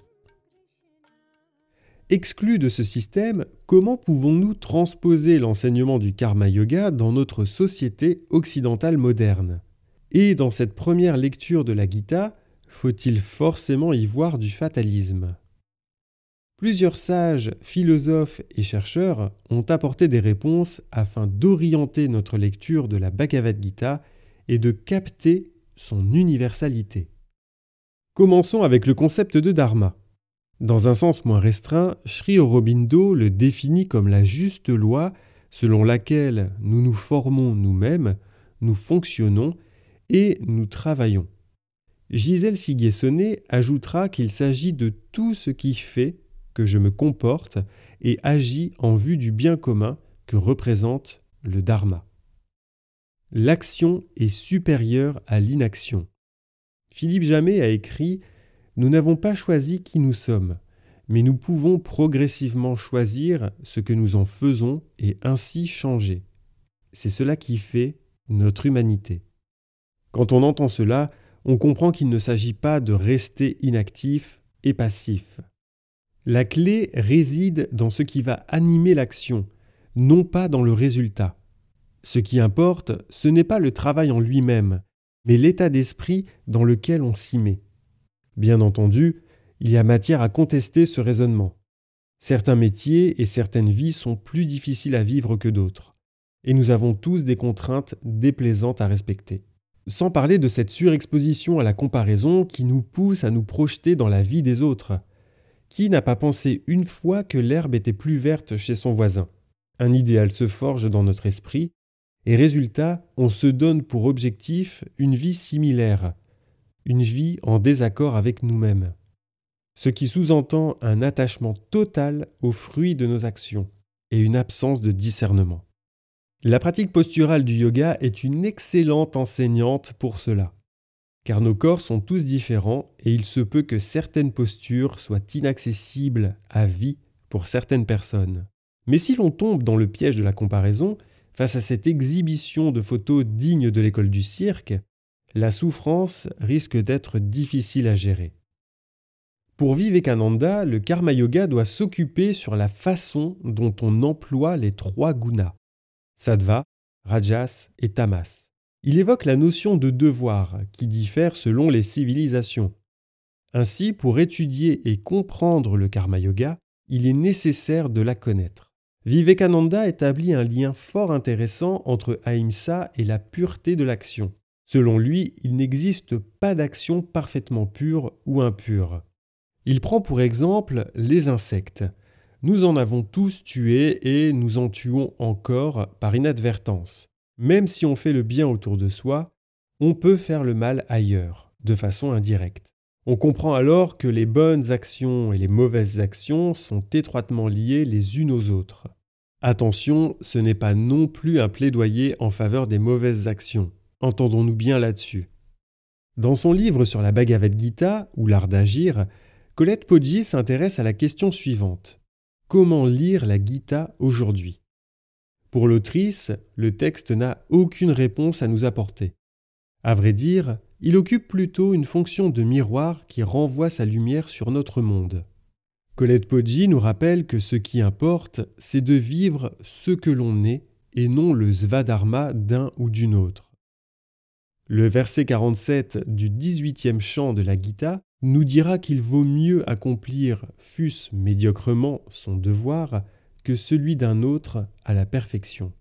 Exclus 2.12 2.58
de 2.58 2.68
ce 2.68 2.82
système, 2.82 3.46
comment 3.64 3.96
pouvons-nous 3.96 4.52
transposer 4.52 5.38
l'enseignement 5.38 5.98
du 5.98 6.12
karma 6.12 6.46
yoga 6.46 6.90
dans 6.90 7.10
notre 7.10 7.46
société 7.46 8.18
occidentale 8.28 8.98
moderne? 8.98 9.62
Et 10.10 10.34
dans 10.34 10.50
cette 10.50 10.74
première 10.74 11.16
lecture 11.16 11.64
de 11.64 11.72
la 11.72 11.88
Gita, 11.88 12.36
faut-il 12.68 13.18
forcément 13.18 13.94
y 13.94 14.04
voir 14.04 14.36
du 14.36 14.50
fatalisme? 14.50 15.36
Plusieurs 16.58 16.98
sages, 16.98 17.52
philosophes 17.62 18.42
et 18.50 18.62
chercheurs 18.62 19.32
ont 19.48 19.64
apporté 19.70 20.06
des 20.06 20.20
réponses 20.20 20.82
afin 20.92 21.26
d'orienter 21.26 22.08
notre 22.08 22.36
lecture 22.36 22.88
de 22.88 22.98
la 22.98 23.08
Bhagavad 23.08 23.56
Gita 23.58 24.02
et 24.48 24.58
de 24.58 24.70
capter 24.70 25.50
son 25.76 26.12
universalité. 26.12 27.08
Commençons 28.12 28.64
avec 28.64 28.84
le 28.84 28.92
concept 28.92 29.38
de 29.38 29.50
dharma. 29.50 29.96
Dans 30.60 30.88
un 30.88 30.94
sens 30.94 31.24
moins 31.24 31.40
restreint, 31.40 31.96
Sri 32.04 32.38
Aurobindo 32.38 33.14
le 33.14 33.30
définit 33.30 33.88
comme 33.88 34.08
la 34.08 34.22
juste 34.24 34.68
loi 34.68 35.12
selon 35.50 35.84
laquelle 35.84 36.52
nous 36.60 36.82
nous 36.82 36.92
formons 36.92 37.54
nous-mêmes, 37.54 38.16
nous 38.60 38.74
fonctionnons 38.74 39.50
et 40.08 40.38
nous 40.40 40.66
travaillons. 40.66 41.26
Gisèle 42.10 42.56
Siguessonnet 42.56 43.42
ajoutera 43.48 44.08
qu'il 44.08 44.30
s'agit 44.30 44.72
de 44.72 44.90
tout 45.12 45.34
ce 45.34 45.50
qui 45.50 45.74
fait 45.74 46.16
que 46.54 46.66
je 46.66 46.78
me 46.78 46.90
comporte 46.90 47.58
et 48.00 48.18
agis 48.22 48.72
en 48.78 48.94
vue 48.94 49.16
du 49.16 49.32
bien 49.32 49.56
commun 49.56 49.98
que 50.26 50.36
représente 50.36 51.22
le 51.42 51.62
Dharma. 51.62 52.06
L'action 53.30 54.04
est 54.16 54.28
supérieure 54.28 55.22
à 55.26 55.40
l'inaction. 55.40 56.06
Philippe 56.92 57.22
Jamet 57.22 57.60
a 57.62 57.68
écrit 57.68 58.20
Nous 58.76 58.88
n'avons 58.88 59.16
pas 59.16 59.34
choisi 59.34 59.82
qui 59.82 59.98
nous 59.98 60.12
sommes, 60.12 60.58
mais 61.08 61.22
nous 61.22 61.36
pouvons 61.36 61.78
progressivement 61.78 62.74
choisir 62.74 63.50
ce 63.62 63.80
que 63.80 63.92
nous 63.92 64.16
en 64.16 64.24
faisons 64.24 64.82
et 64.98 65.16
ainsi 65.22 65.66
changer. 65.66 66.24
C'est 66.92 67.10
cela 67.10 67.36
qui 67.36 67.58
fait 67.58 67.98
notre 68.28 68.66
humanité. 68.66 69.22
Quand 70.10 70.32
on 70.32 70.42
entend 70.42 70.68
cela, 70.68 71.10
on 71.44 71.58
comprend 71.58 71.90
qu'il 71.90 72.08
ne 72.08 72.18
s'agit 72.18 72.54
pas 72.54 72.80
de 72.80 72.92
rester 72.92 73.58
inactif 73.60 74.40
et 74.62 74.74
passif. 74.74 75.40
La 76.24 76.44
clé 76.44 76.90
réside 76.94 77.68
dans 77.72 77.90
ce 77.90 78.02
qui 78.02 78.22
va 78.22 78.44
animer 78.48 78.94
l'action, 78.94 79.46
non 79.96 80.24
pas 80.24 80.48
dans 80.48 80.62
le 80.62 80.72
résultat. 80.72 81.36
Ce 82.04 82.18
qui 82.18 82.40
importe, 82.40 82.92
ce 83.10 83.28
n'est 83.28 83.44
pas 83.44 83.58
le 83.58 83.72
travail 83.72 84.10
en 84.10 84.20
lui-même, 84.20 84.82
mais 85.24 85.36
l'état 85.36 85.68
d'esprit 85.68 86.26
dans 86.46 86.64
lequel 86.64 87.02
on 87.02 87.14
s'y 87.14 87.38
met. 87.38 87.60
Bien 88.36 88.60
entendu, 88.60 89.22
il 89.60 89.70
y 89.70 89.76
a 89.76 89.84
matière 89.84 90.22
à 90.22 90.28
contester 90.28 90.86
ce 90.86 91.00
raisonnement. 91.00 91.56
Certains 92.18 92.56
métiers 92.56 93.20
et 93.20 93.26
certaines 93.26 93.70
vies 93.70 93.92
sont 93.92 94.16
plus 94.16 94.46
difficiles 94.46 94.94
à 94.94 95.02
vivre 95.02 95.36
que 95.36 95.48
d'autres, 95.48 95.96
et 96.44 96.54
nous 96.54 96.70
avons 96.70 96.94
tous 96.94 97.24
des 97.24 97.36
contraintes 97.36 97.94
déplaisantes 98.04 98.80
à 98.80 98.86
respecter. 98.86 99.44
Sans 99.88 100.10
parler 100.10 100.38
de 100.38 100.48
cette 100.48 100.70
surexposition 100.70 101.58
à 101.58 101.64
la 101.64 101.72
comparaison 101.72 102.44
qui 102.44 102.64
nous 102.64 102.82
pousse 102.82 103.24
à 103.24 103.30
nous 103.30 103.42
projeter 103.42 103.96
dans 103.96 104.08
la 104.08 104.22
vie 104.22 104.42
des 104.42 104.62
autres, 104.62 105.00
qui 105.68 105.90
n'a 105.90 106.02
pas 106.02 106.16
pensé 106.16 106.62
une 106.66 106.84
fois 106.84 107.24
que 107.24 107.38
l'herbe 107.38 107.74
était 107.74 107.92
plus 107.92 108.18
verte 108.18 108.56
chez 108.56 108.74
son 108.74 108.92
voisin 108.92 109.28
Un 109.78 109.92
idéal 109.92 110.30
se 110.30 110.46
forge 110.46 110.88
dans 110.88 111.02
notre 111.02 111.26
esprit, 111.26 111.72
et 112.24 112.36
résultat, 112.36 113.04
on 113.16 113.28
se 113.28 113.48
donne 113.48 113.82
pour 113.82 114.04
objectif 114.04 114.84
une 114.96 115.16
vie 115.16 115.34
similaire, 115.34 116.14
une 116.84 117.02
vie 117.02 117.38
en 117.42 117.58
désaccord 117.58 118.16
avec 118.16 118.42
nous-mêmes. 118.42 118.94
Ce 119.78 119.88
qui 119.88 120.06
sous-entend 120.06 120.76
un 120.82 121.02
attachement 121.02 121.54
total 121.70 122.28
aux 122.42 122.52
fruits 122.52 122.94
de 122.94 123.06
nos 123.06 123.24
actions 123.24 123.68
et 124.10 124.20
une 124.20 124.36
absence 124.36 124.80
de 124.80 124.92
discernement. 124.92 125.64
La 126.42 126.58
pratique 126.58 126.92
posturale 126.92 127.44
du 127.44 127.54
yoga 127.54 127.96
est 128.00 128.24
une 128.24 128.44
excellente 128.44 129.16
enseignante 129.16 129.94
pour 129.94 130.20
cela 130.20 130.52
car 131.24 131.40
nos 131.40 131.54
corps 131.54 131.80
sont 131.80 132.00
tous 132.00 132.24
différents 132.24 132.90
et 133.00 133.12
il 133.12 133.24
se 133.24 133.40
peut 133.40 133.62
que 133.62 133.78
certaines 133.78 134.32
postures 134.32 134.98
soient 134.98 135.20
inaccessibles 135.34 136.36
à 136.50 136.66
vie 136.66 136.98
pour 137.28 137.46
certaines 137.46 137.86
personnes. 137.86 138.46
Mais 138.86 138.98
si 138.98 139.14
l'on 139.14 139.30
tombe 139.30 139.62
dans 139.62 139.76
le 139.76 139.86
piège 139.86 140.16
de 140.16 140.24
la 140.24 140.32
comparaison, 140.32 140.98
face 141.32 141.56
à 141.56 141.60
cette 141.60 141.86
exhibition 141.86 142.72
de 142.72 142.80
photos 142.80 143.24
dignes 143.24 143.70
de 143.70 143.80
l'école 143.80 144.10
du 144.10 144.22
cirque, 144.22 144.74
la 145.34 145.50
souffrance 145.50 146.28
risque 146.38 146.76
d'être 146.76 147.18
difficile 147.18 147.88
à 147.88 147.94
gérer. 147.94 148.32
Pour 149.56 149.74
Vivekananda, 149.74 150.64
le 150.64 150.80
karma 150.80 151.12
yoga 151.12 151.46
doit 151.46 151.64
s'occuper 151.64 152.32
sur 152.32 152.56
la 152.56 152.68
façon 152.68 153.36
dont 153.44 153.74
on 153.80 154.02
emploie 154.02 154.56
les 154.56 154.72
trois 154.72 155.14
gunas, 155.14 155.54
sattva, 156.16 156.64
rajas 157.04 157.70
et 157.78 157.90
tamas. 157.90 158.48
Il 158.82 158.98
évoque 158.98 159.24
la 159.24 159.36
notion 159.36 159.76
de 159.76 159.90
devoir 159.90 160.58
qui 160.72 160.86
diffère 160.86 161.36
selon 161.36 161.70
les 161.70 161.82
civilisations. 161.82 162.74
Ainsi, 163.54 163.92
pour 163.92 164.18
étudier 164.18 164.88
et 164.90 164.96
comprendre 164.96 165.76
le 165.76 165.88
karma 165.88 166.18
yoga, 166.18 166.58
il 166.88 167.06
est 167.06 167.12
nécessaire 167.12 167.90
de 167.90 168.00
la 168.00 168.14
connaître. 168.14 168.72
Vivekananda 169.04 169.88
établit 169.88 170.32
un 170.32 170.44
lien 170.44 170.72
fort 170.72 171.12
intéressant 171.12 171.82
entre 171.84 172.20
Ahimsa 172.24 172.90
et 172.96 173.04
la 173.04 173.18
pureté 173.18 173.76
de 173.76 173.84
l'action. 173.84 174.32
Selon 174.64 174.98
lui, 174.98 175.34
il 175.42 175.56
n'existe 175.56 176.16
pas 176.16 176.54
d'action 176.54 177.02
parfaitement 177.02 177.66
pure 177.66 178.12
ou 178.26 178.40
impure. 178.40 179.02
Il 179.64 179.80
prend 179.80 180.00
pour 180.00 180.20
exemple 180.20 180.90
les 180.94 181.28
insectes. 181.28 181.84
Nous 182.42 182.64
en 182.64 182.76
avons 182.76 183.02
tous 183.02 183.44
tué 183.44 184.26
et 184.26 184.32
nous 184.32 184.58
en 184.58 184.68
tuons 184.68 185.14
encore 185.18 185.88
par 186.00 186.16
inadvertance. 186.16 187.06
Même 187.38 187.66
si 187.66 187.86
on 187.86 187.96
fait 187.96 188.12
le 188.12 188.22
bien 188.22 188.48
autour 188.48 188.76
de 188.76 188.88
soi, 188.88 189.32
on 189.80 189.94
peut 189.94 190.16
faire 190.16 190.44
le 190.44 190.54
mal 190.54 190.84
ailleurs, 190.88 191.52
de 191.64 191.74
façon 191.74 192.12
indirecte. 192.12 192.68
On 193.04 193.16
comprend 193.16 193.54
alors 193.54 193.98
que 193.98 194.06
les 194.06 194.26
bonnes 194.26 194.70
actions 194.70 195.32
et 195.32 195.38
les 195.38 195.48
mauvaises 195.48 195.98
actions 195.98 196.54
sont 196.54 196.84
étroitement 196.92 197.48
liées 197.48 197.84
les 197.84 198.20
unes 198.20 198.30
aux 198.30 198.50
autres. 198.50 198.88
Attention, 199.40 200.16
ce 200.20 200.38
n'est 200.38 200.54
pas 200.54 200.74
non 200.74 201.08
plus 201.08 201.40
un 201.40 201.48
plaidoyer 201.48 202.14
en 202.20 202.30
faveur 202.30 202.68
des 202.68 202.78
mauvaises 202.78 203.26
actions. 203.26 203.72
Entendons-nous 204.02 204.56
bien 204.56 204.80
là-dessus. 204.80 205.30
Dans 206.16 206.34
son 206.34 206.52
livre 206.52 206.84
sur 206.84 207.02
la 207.02 207.12
Bhagavad 207.12 207.58
Gita, 207.58 208.08
ou 208.16 208.26
l'art 208.26 208.48
d'agir, 208.48 209.06
Colette 209.54 209.86
Poggi 209.86 210.24
s'intéresse 210.24 210.80
à 210.80 210.82
la 210.82 210.92
question 210.92 211.30
suivante. 211.30 212.00
Comment 212.48 212.86
lire 212.86 213.24
la 213.24 213.42
Gita 213.42 213.94
aujourd'hui? 214.00 214.60
Pour 215.52 215.68
l'autrice, 215.68 216.32
le 216.56 216.76
texte 216.76 217.12
n'a 217.12 217.44
aucune 217.48 217.92
réponse 217.92 218.42
à 218.42 218.48
nous 218.48 218.64
apporter. 218.64 219.12
À 219.84 219.94
vrai 219.94 220.12
dire, 220.12 220.58
il 220.80 220.96
occupe 220.96 221.28
plutôt 221.28 221.72
une 221.72 221.84
fonction 221.84 222.28
de 222.28 222.42
miroir 222.42 223.06
qui 223.06 223.22
renvoie 223.22 223.70
sa 223.70 223.84
lumière 223.84 224.28
sur 224.28 224.50
notre 224.50 224.82
monde. 224.82 225.24
Colette 225.94 226.26
Poggi 226.26 226.66
nous 226.66 226.80
rappelle 226.80 227.24
que 227.24 227.38
ce 227.38 227.54
qui 227.54 227.80
importe, 227.80 228.40
c'est 228.58 228.80
de 228.80 228.94
vivre 228.94 229.56
ce 229.62 229.92
que 229.92 230.10
l'on 230.10 230.42
est 230.42 230.64
et 230.92 231.06
non 231.06 231.32
le 231.32 231.52
svadharma 231.52 232.32
d'un 232.32 232.72
ou 232.76 232.90
d'une 232.90 233.14
autre. 233.14 233.51
Le 234.68 234.86
verset 234.86 235.24
47 235.24 236.04
du 236.06 236.30
18e 236.30 237.00
chant 237.00 237.32
de 237.32 237.42
la 237.42 237.60
Gita 237.60 238.00
nous 238.22 238.44
dira 238.44 238.78
qu'il 238.78 239.02
vaut 239.02 239.24
mieux 239.24 239.68
accomplir, 239.68 240.46
fût-ce 240.58 241.14
médiocrement, 241.14 242.02
son 242.08 242.36
devoir, 242.36 243.02
que 243.42 243.56
celui 243.56 243.96
d'un 243.96 244.22
autre 244.22 244.66
à 244.84 244.94
la 244.94 245.04
perfection. 245.04 245.72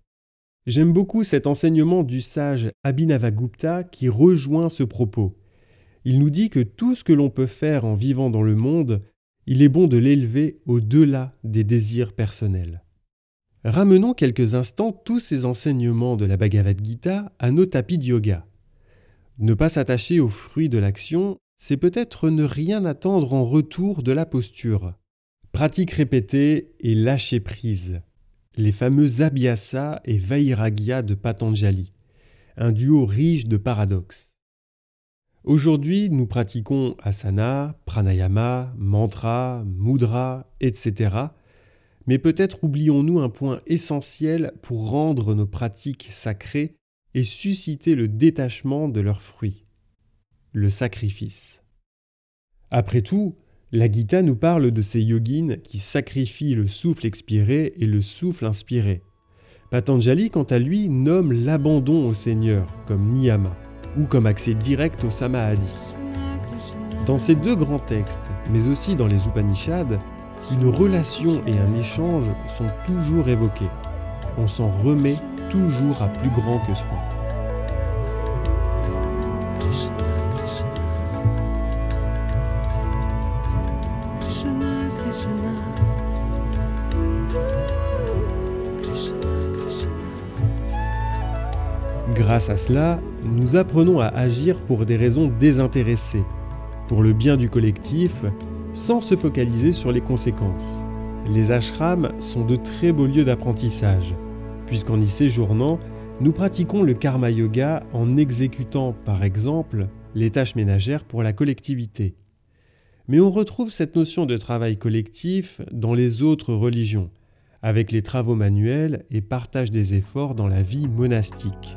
J'aime 0.66 0.92
beaucoup 0.92 1.22
cet 1.22 1.46
enseignement 1.46 2.02
du 2.02 2.20
sage 2.20 2.70
Abhinavagupta 2.82 3.84
qui 3.84 4.08
rejoint 4.08 4.68
ce 4.68 4.82
propos. 4.82 5.38
Il 6.04 6.18
nous 6.18 6.30
dit 6.30 6.50
que 6.50 6.60
tout 6.60 6.96
ce 6.96 7.04
que 7.04 7.12
l'on 7.12 7.30
peut 7.30 7.46
faire 7.46 7.84
en 7.84 7.94
vivant 7.94 8.30
dans 8.30 8.42
le 8.42 8.56
monde, 8.56 9.02
il 9.46 9.62
est 9.62 9.68
bon 9.68 9.86
de 9.86 9.96
l'élever 9.96 10.60
au-delà 10.66 11.34
des 11.44 11.64
désirs 11.64 12.12
personnels. 12.12 12.82
Ramenons 13.64 14.12
quelques 14.12 14.54
instants 14.54 14.92
tous 14.92 15.20
ces 15.20 15.46
enseignements 15.46 16.16
de 16.16 16.24
la 16.24 16.36
Bhagavad 16.36 16.84
Gita 16.84 17.32
à 17.38 17.52
nos 17.52 17.66
tapis 17.66 17.98
de 17.98 18.04
yoga. 18.04 18.44
Ne 19.38 19.54
pas 19.54 19.68
s'attacher 19.68 20.20
aux 20.20 20.28
fruits 20.28 20.68
de 20.68 20.78
l'action, 20.78 21.38
c'est 21.56 21.78
peut-être 21.78 22.28
ne 22.28 22.44
rien 22.44 22.84
attendre 22.84 23.32
en 23.32 23.44
retour 23.44 24.02
de 24.02 24.12
la 24.12 24.26
posture. 24.26 24.94
Pratique 25.52 25.92
répétée 25.92 26.74
et 26.80 26.94
lâcher 26.94 27.40
prise. 27.40 28.02
Les 28.56 28.72
fameux 28.72 29.22
Abhyasa 29.22 30.00
et 30.04 30.18
Vairagya 30.18 31.02
de 31.02 31.14
Patanjali, 31.14 31.92
un 32.56 32.72
duo 32.72 33.06
riche 33.06 33.46
de 33.46 33.56
paradoxes. 33.56 34.32
Aujourd'hui, 35.44 36.10
nous 36.10 36.26
pratiquons 36.26 36.94
asana, 37.02 37.80
pranayama, 37.86 38.74
mantra, 38.76 39.64
mudra, 39.66 40.52
etc. 40.60 41.16
Mais 42.06 42.18
peut-être 42.18 42.62
oublions-nous 42.64 43.20
un 43.20 43.30
point 43.30 43.58
essentiel 43.66 44.52
pour 44.60 44.90
rendre 44.90 45.34
nos 45.34 45.46
pratiques 45.46 46.08
sacrées 46.10 46.76
et 47.14 47.24
susciter 47.24 47.94
le 47.94 48.08
détachement 48.08 48.88
de 48.88 49.00
leurs 49.00 49.22
fruits, 49.22 49.64
le 50.52 50.70
sacrifice. 50.70 51.62
Après 52.70 53.02
tout, 53.02 53.36
la 53.70 53.90
Gita 53.90 54.22
nous 54.22 54.36
parle 54.36 54.70
de 54.70 54.82
ces 54.82 55.00
yogines 55.00 55.58
qui 55.62 55.78
sacrifient 55.78 56.54
le 56.54 56.68
souffle 56.68 57.06
expiré 57.06 57.74
et 57.78 57.86
le 57.86 58.02
souffle 58.02 58.46
inspiré. 58.46 59.02
Patanjali, 59.70 60.30
quant 60.30 60.42
à 60.42 60.58
lui, 60.58 60.90
nomme 60.90 61.32
l'abandon 61.32 62.06
au 62.06 62.12
Seigneur 62.12 62.66
comme 62.86 63.12
niyama 63.12 63.56
ou 63.98 64.04
comme 64.04 64.26
accès 64.26 64.54
direct 64.54 65.02
au 65.04 65.10
samadhi. 65.10 65.72
Dans 67.06 67.18
ces 67.18 67.34
deux 67.34 67.56
grands 67.56 67.78
textes, 67.78 68.20
mais 68.52 68.68
aussi 68.68 68.94
dans 68.94 69.06
les 69.06 69.26
Upanishads, 69.26 69.98
une 70.50 70.68
relation 70.68 71.42
et 71.46 71.58
un 71.58 71.80
échange 71.80 72.26
sont 72.48 72.68
toujours 72.86 73.28
évoqués. 73.28 73.70
On 74.38 74.48
s'en 74.48 74.70
remet 74.82 75.16
toujours 75.52 76.00
à 76.00 76.08
plus 76.08 76.30
grand 76.30 76.58
que 76.60 76.74
soi. 76.74 76.86
Grâce 92.14 92.48
à 92.48 92.56
cela, 92.56 92.98
nous 93.22 93.56
apprenons 93.56 94.00
à 94.00 94.06
agir 94.06 94.58
pour 94.60 94.86
des 94.86 94.96
raisons 94.96 95.30
désintéressées, 95.38 96.24
pour 96.88 97.02
le 97.02 97.12
bien 97.12 97.36
du 97.36 97.50
collectif, 97.50 98.24
sans 98.72 99.02
se 99.02 99.16
focaliser 99.16 99.72
sur 99.72 99.92
les 99.92 100.00
conséquences. 100.00 100.82
Les 101.28 101.52
ashrams 101.52 102.10
sont 102.20 102.44
de 102.46 102.56
très 102.56 102.90
beaux 102.92 103.06
lieux 103.06 103.24
d'apprentissage 103.24 104.14
puisqu'en 104.72 105.02
y 105.02 105.08
séjournant, 105.08 105.78
nous 106.22 106.32
pratiquons 106.32 106.82
le 106.82 106.94
karma 106.94 107.30
yoga 107.30 107.82
en 107.92 108.16
exécutant 108.16 108.94
par 109.04 109.22
exemple 109.22 109.88
les 110.14 110.30
tâches 110.30 110.54
ménagères 110.54 111.04
pour 111.04 111.22
la 111.22 111.34
collectivité. 111.34 112.14
Mais 113.06 113.20
on 113.20 113.30
retrouve 113.30 113.70
cette 113.70 113.96
notion 113.96 114.24
de 114.24 114.38
travail 114.38 114.78
collectif 114.78 115.60
dans 115.72 115.92
les 115.92 116.22
autres 116.22 116.54
religions, 116.54 117.10
avec 117.60 117.92
les 117.92 118.00
travaux 118.00 118.34
manuels 118.34 119.04
et 119.10 119.20
partage 119.20 119.70
des 119.70 119.92
efforts 119.92 120.34
dans 120.34 120.48
la 120.48 120.62
vie 120.62 120.88
monastique. 120.88 121.76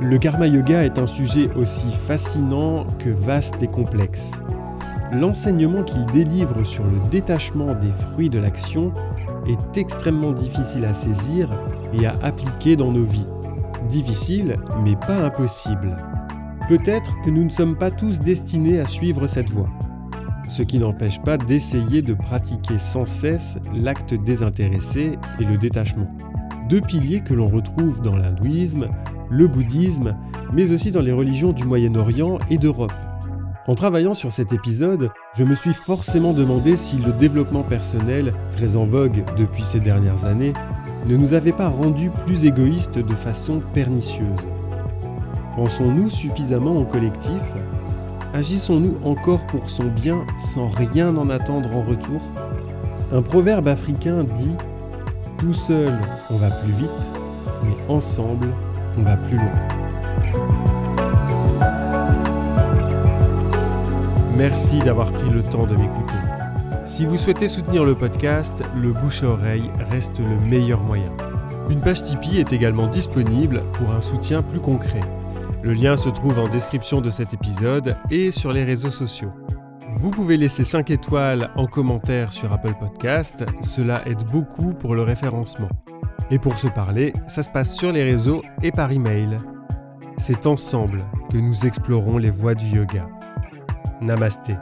Le 0.00 0.16
karma 0.16 0.46
yoga 0.46 0.84
est 0.84 0.98
un 0.98 1.06
sujet 1.06 1.50
aussi 1.54 1.90
fascinant 2.06 2.86
que 2.98 3.10
vaste 3.10 3.62
et 3.62 3.68
complexe 3.68 4.30
l'enseignement 5.14 5.82
qu'il 5.82 6.04
délivre 6.06 6.64
sur 6.64 6.84
le 6.84 6.98
détachement 7.10 7.74
des 7.74 7.90
fruits 7.90 8.30
de 8.30 8.38
l'action 8.38 8.92
est 9.46 9.76
extrêmement 9.76 10.32
difficile 10.32 10.84
à 10.84 10.94
saisir 10.94 11.48
et 11.92 12.06
à 12.06 12.14
appliquer 12.22 12.76
dans 12.76 12.90
nos 12.90 13.04
vies. 13.04 13.26
Difficile, 13.88 14.56
mais 14.82 14.96
pas 14.96 15.24
impossible. 15.24 15.96
Peut-être 16.68 17.14
que 17.24 17.30
nous 17.30 17.44
ne 17.44 17.50
sommes 17.50 17.76
pas 17.76 17.90
tous 17.90 18.20
destinés 18.20 18.80
à 18.80 18.86
suivre 18.86 19.26
cette 19.26 19.50
voie, 19.50 19.68
ce 20.48 20.62
qui 20.62 20.78
n'empêche 20.78 21.20
pas 21.20 21.36
d'essayer 21.36 22.00
de 22.00 22.14
pratiquer 22.14 22.78
sans 22.78 23.04
cesse 23.04 23.58
l'acte 23.74 24.14
désintéressé 24.14 25.18
et 25.38 25.44
le 25.44 25.58
détachement. 25.58 26.10
Deux 26.68 26.80
piliers 26.80 27.20
que 27.20 27.34
l'on 27.34 27.46
retrouve 27.46 28.00
dans 28.00 28.16
l'hindouisme, 28.16 28.88
le 29.28 29.46
bouddhisme, 29.46 30.16
mais 30.54 30.70
aussi 30.70 30.90
dans 30.90 31.02
les 31.02 31.12
religions 31.12 31.52
du 31.52 31.64
Moyen-Orient 31.64 32.38
et 32.50 32.56
d'Europe. 32.56 32.94
En 33.66 33.74
travaillant 33.74 34.12
sur 34.12 34.30
cet 34.30 34.52
épisode, 34.52 35.10
je 35.34 35.42
me 35.42 35.54
suis 35.54 35.72
forcément 35.72 36.34
demandé 36.34 36.76
si 36.76 36.96
le 36.96 37.12
développement 37.12 37.62
personnel, 37.62 38.32
très 38.52 38.76
en 38.76 38.84
vogue 38.84 39.24
depuis 39.38 39.62
ces 39.62 39.80
dernières 39.80 40.26
années, 40.26 40.52
ne 41.06 41.16
nous 41.16 41.32
avait 41.32 41.52
pas 41.52 41.68
rendus 41.68 42.10
plus 42.26 42.44
égoïstes 42.44 42.98
de 42.98 43.14
façon 43.14 43.62
pernicieuse. 43.72 44.46
Pensons-nous 45.56 46.10
suffisamment 46.10 46.76
au 46.76 46.84
collectif? 46.84 47.40
Agissons-nous 48.34 48.98
encore 49.02 49.46
pour 49.46 49.70
son 49.70 49.84
bien 49.84 50.26
sans 50.38 50.68
rien 50.68 51.16
en 51.16 51.30
attendre 51.30 51.74
en 51.74 51.82
retour? 51.82 52.20
Un 53.12 53.22
proverbe 53.22 53.68
africain 53.68 54.24
dit⁇ 54.24 54.48
Tout 55.38 55.54
seul, 55.54 55.98
on 56.28 56.36
va 56.36 56.50
plus 56.50 56.72
vite, 56.72 57.08
mais 57.62 57.76
ensemble, 57.88 58.48
on 58.98 59.02
va 59.02 59.16
plus 59.16 59.36
loin⁇ 59.36 59.46
Merci 64.36 64.80
d'avoir 64.80 65.12
pris 65.12 65.30
le 65.30 65.42
temps 65.44 65.66
de 65.66 65.76
m'écouter. 65.76 66.14
Si 66.86 67.04
vous 67.04 67.16
souhaitez 67.16 67.46
soutenir 67.46 67.84
le 67.84 67.94
podcast, 67.94 68.64
le 68.76 68.92
bouche 68.92 69.22
à 69.22 69.28
oreille 69.28 69.70
reste 69.90 70.18
le 70.18 70.44
meilleur 70.44 70.80
moyen. 70.80 71.12
Une 71.70 71.80
page 71.80 72.02
Tipeee 72.02 72.40
est 72.40 72.52
également 72.52 72.88
disponible 72.88 73.62
pour 73.74 73.92
un 73.92 74.00
soutien 74.00 74.42
plus 74.42 74.58
concret. 74.58 75.00
Le 75.62 75.72
lien 75.72 75.94
se 75.94 76.08
trouve 76.08 76.38
en 76.38 76.48
description 76.48 77.00
de 77.00 77.10
cet 77.10 77.32
épisode 77.32 77.96
et 78.10 78.32
sur 78.32 78.52
les 78.52 78.64
réseaux 78.64 78.90
sociaux. 78.90 79.32
Vous 79.92 80.10
pouvez 80.10 80.36
laisser 80.36 80.64
5 80.64 80.90
étoiles 80.90 81.50
en 81.54 81.66
commentaire 81.66 82.32
sur 82.32 82.52
Apple 82.52 82.74
Podcast, 82.78 83.44
cela 83.62 84.02
aide 84.06 84.24
beaucoup 84.32 84.74
pour 84.74 84.96
le 84.96 85.02
référencement. 85.02 85.70
Et 86.32 86.40
pour 86.40 86.58
se 86.58 86.66
parler, 86.66 87.12
ça 87.28 87.44
se 87.44 87.50
passe 87.50 87.76
sur 87.76 87.92
les 87.92 88.02
réseaux 88.02 88.42
et 88.62 88.72
par 88.72 88.90
email. 88.90 89.36
C'est 90.18 90.46
ensemble 90.46 91.02
que 91.30 91.38
nous 91.38 91.66
explorons 91.66 92.18
les 92.18 92.30
voies 92.30 92.54
du 92.54 92.66
yoga. 92.66 93.06
Namaste. 94.00 94.58